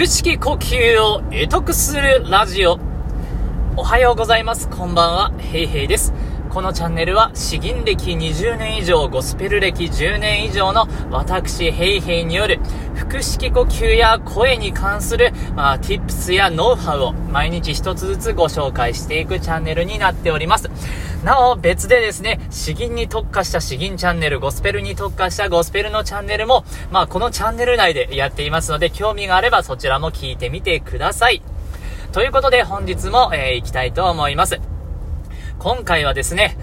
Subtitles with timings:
[0.00, 2.78] 腹式呼吸を得得するラジオ。
[3.76, 4.66] おはようございます。
[4.70, 5.32] こんばんは。
[5.36, 6.14] ヘイヘイです。
[6.48, 12.60] このチャンネルは、詩吟歴20年以上、ゴスペル歴10年以上の私、ヘイヘイによる、
[13.10, 20.70] 腹式呼吸や声に関する、まあ、tips やノウハウを毎日一つずつご紹介していくチャンネルになっております。
[21.24, 31.42] なお、別でですね、詩吟に特化した詩吟チャンネル、ゴスペルに特化したゴスペルのチャンネルも、まあ、このチャンネル内でやっていますので、興味があればそちらも聞いてみてください。
[32.12, 34.60] ということで、本日も、えー、行きたいと思います。
[35.58, 36.56] 今回はですね、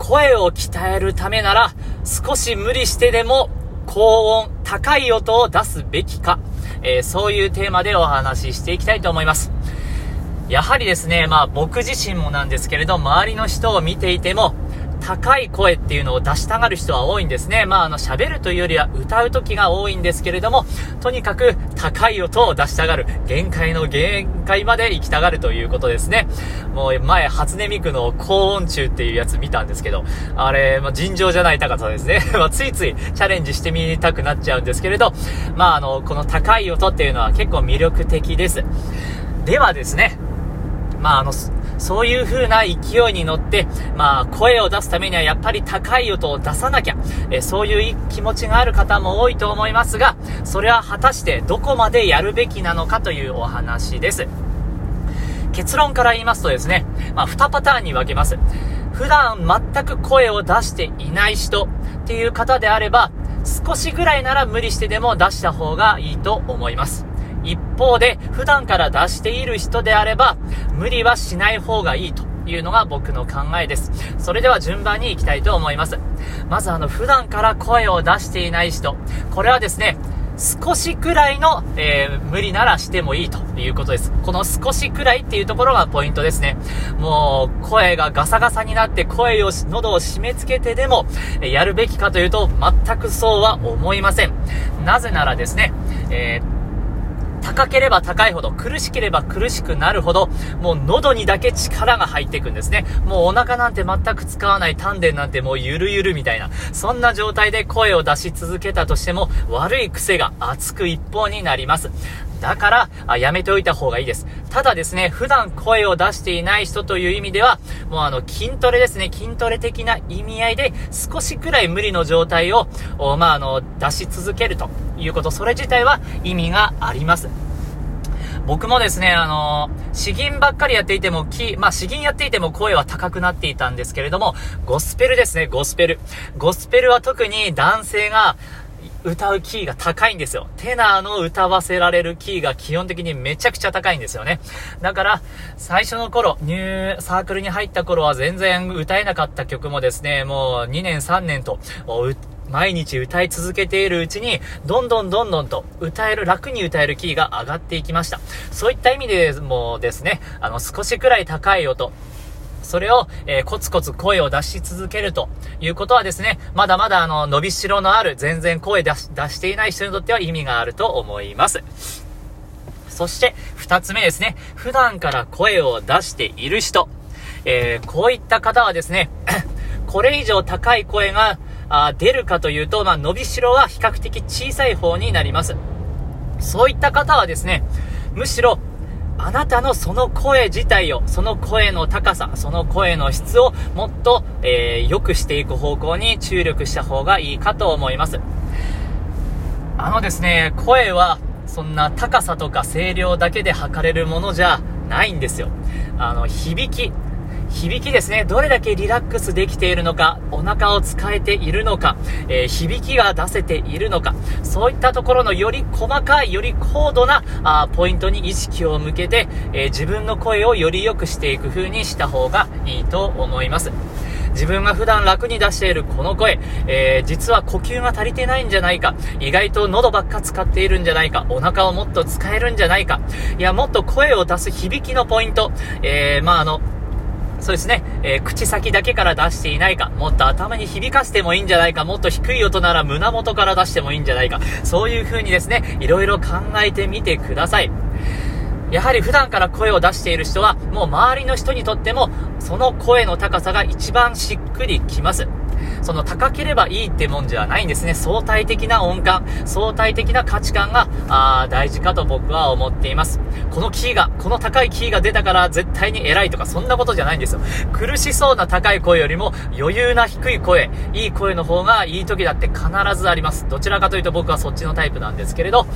[0.00, 1.72] 声を鍛えるためなら、
[2.04, 3.48] 少し無理してでも、
[3.86, 6.38] 高音、高い音を出すべきか、
[6.82, 9.52] えー、そういうテーマでお話ししていきたいと思います。
[10.48, 14.54] やはりですね、まあ僕自身もなんですけれど、周りの人を見ていても、
[15.04, 17.66] 高い声っていうのを出したがる人は多いんですね。
[17.66, 20.64] まあ、あの、喋るというよりは歌う時が多いんですけれども、
[21.02, 23.06] とにかく高い音を出したがる。
[23.26, 26.26] 限界の限界まで行きたがるということですね。
[26.74, 30.04] もう前、初音ミクの高音中っていうやつ見たんですけど、
[30.36, 32.22] あれ、まあ、尋常じゃない高さですね。
[32.32, 35.12] まあ、ついついチャレンジしてみたくなっちゃうんですけれど、
[35.54, 38.64] まあ、あの、この高い音っていうのは結構魅力的です。
[39.44, 40.16] ではですね、
[41.04, 46.96] まあ、あの、そういう風な勢いに乗って、まあ、声を出すためにはやっぱり高い音を出さなきゃ、
[47.30, 54.26] えそういう気持ちがある方も多いと思いますが、それは果たしてどこまでやるべきなのかというお話です。
[55.52, 58.38] 結論から言いますとですね、まあ、2パターンに分けます。
[58.94, 61.68] 普段全く声を出していない人っ
[62.06, 63.10] ていう方であれば、
[63.44, 67.04] 少しぐらいなら無理してでも出した方がいいと思います。
[67.44, 70.36] 一方で、普段から出している人であれば、
[70.72, 73.92] 無理はしない方がいいというのが僕の考えです。
[74.18, 75.98] それでは順番に行きたいと思います。
[76.48, 78.96] まずあの、普段から声を出していない人。
[79.34, 79.96] これはですね、
[80.36, 84.10] 少しくらいの、えー、無理ならしてもいいということです。
[84.24, 86.56] この少しくらいっていうところがポイントですね。
[86.98, 91.06] もう、声がガサガサになって声を、喉を締め付けてでも、
[91.40, 92.48] やるべきかというと、
[92.84, 94.32] 全くそうは思いません。
[94.84, 95.72] なぜならですね、
[96.10, 96.53] えー
[97.44, 100.28] 高ければ高いほど、苦しければ苦しくなるほど、
[100.60, 102.86] もう喉にだけ力が入っていくんですね。
[103.04, 111.90] もうお腹なんて全く使わない丹田なんてもうゆるゆるみたいな、そんな状態で声を出し続けたとしても、悪い癖が熱く一方になります。
[112.40, 114.26] だから、あやめておいた方がいいです。
[114.50, 122.68] ただですね、普段声を出していない人という意味では、もうあの、筋トレですね、筋トレ的な意味合いで、少しくらい無理の状態を、
[123.18, 124.68] まあ、あの、出し続けると
[125.04, 127.28] いうこと、それ自体は意味があります。
[128.46, 134.34] 僕もですね、あのー、詩吟ばっかりやっていても、き、まあ、詩吟やっていても声は高くなっていたんですけれども、
[134.66, 135.98] ゴスペルですね、ゴスペル。
[136.36, 138.36] ゴスペルは特に男性が、
[139.04, 140.48] 歌うキーが高いんですよ。
[140.56, 144.40] テナーの歌わせられるキーが基本的にめちゃくちゃ高いんですよね。
[144.80, 145.22] だから、
[145.58, 151.58] 最初の頃、ニューサークルに入った頃は全然歌えなかった曲もですね、もう2年3年と、
[152.50, 158.20] 毎日歌い続けているうちに、どんどんどんどんと歌える、楽に歌えるキーが上がっていきました。
[158.50, 161.92] そういった意味でもですね、あの、少しくらい高い音、
[162.62, 165.28] それを、えー、コツコツ声を出し続けると
[165.60, 171.62] いうことはですね、まだまだあの、伸びしろのある、全然声出し、出していない人にとっては意味があると思います。
[172.88, 174.36] そして、二つ目ですね。
[174.54, 176.88] 普段から声を出している人。
[177.44, 179.10] えー、こういった方はですね、
[179.86, 181.38] これ以上高い声が
[181.68, 185.56] あ出るかというと、まあ、伸びしろは比較的小さい方になります。
[186.38, 187.62] そういった方はですね、
[188.14, 188.58] むしろ
[189.16, 198.20] あなたのその声自体を、その声の高さ、その声の質をもっと、えー、良くしていく方向に注力した方がいいかと思います。
[199.78, 205.48] あのですね、声はそんな高さとか声量だけで測れるものじゃないんですよ。
[205.98, 206.92] あの、響き、
[207.54, 211.96] 響きですね、どれだけリラックスできているのか、お腹を使えているのか、
[212.28, 223.70] えー、響きが出せているのか、そういったところのより細かい、より高度なあポイントに意識を向けて、えー、自分の声をより良くしていく風にした方がいいと思います。
[224.30, 233.00] 自分が普段楽に出しているこの声、えー、実は呼吸が足りてないんじゃないか、意外と喉ばっか使っているんじゃないか、お腹をもっと使えるんじゃないか、
[233.38, 235.52] いや、もっと声を出す響きのポイント、
[235.82, 236.60] えー、まあ、あの、
[237.44, 247.70] そうですね、えー、口先だけから出していないか、もっと頭に響かせてもいいんじゃないか、もっと低い音なら胸元から出してもいいんじゃないか、そういう風にですね、いろいろ考えてみてください。
[248.70, 252.08] やはり普段から声を出している人は、もう周りの人にとっても、
[252.44, 255.26] その声の高さが一番しっくりきます。
[255.80, 257.94] その高ければいいってもんじゃないんですね。
[257.94, 263.18] 相対的な音感、相対的な価値観が、あ大事かと僕は思っています。
[263.50, 267.40] このキーが、この高いキーが出たから絶対に偉いとか、そんなことじゃないんですよ。
[267.72, 273.46] 苦しそうな高い声よりも余裕な低い声、いい声の方がいい時だって必ずあります。
[273.48, 275.66] どちらかというと僕はそっちのタイプなんですけれど、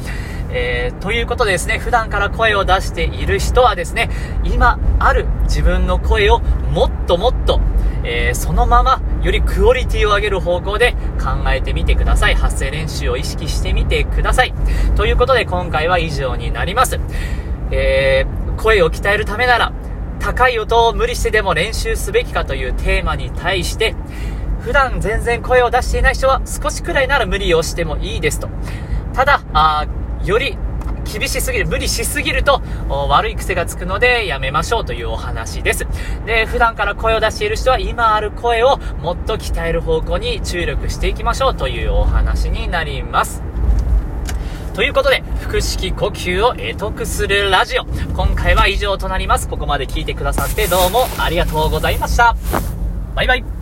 [0.50, 4.10] えー、ということでですね、普段から声を出している人はですね、
[4.44, 6.40] 今ある自分の声を
[6.72, 7.60] もっともっと、
[8.04, 12.34] えー、そのままよりクオリティを上げる方向で考えてみてください。
[12.34, 14.54] 発声練習を意識してみてください。
[14.96, 17.00] ということで今回は以上になります。
[17.70, 19.72] えー、声を鍛えるためなら、
[20.20, 23.94] 高い音を無理してでも練習すべきかというテーマに対して、
[24.60, 28.48] 普段全然声を出していない人は少しくらいなら無理をしてもいいですと。
[29.14, 29.86] ただ、あ
[30.24, 30.58] より
[31.10, 35.86] 厳しすぎる、無理しすぎると悪い癖がつくのでやめましょうというお話です。
[36.26, 43.42] で、普段から声を出している人は今ある声をもっと鍛える方向に注力していきましょうというお話になります。
[44.74, 47.84] ということで、腹式呼吸を得得するラジオ。
[48.14, 49.48] 今回は以上となります。
[49.48, 52.36] ここまで聞いてくださってどうもありがとうございました。
[53.16, 53.57] バイバイ。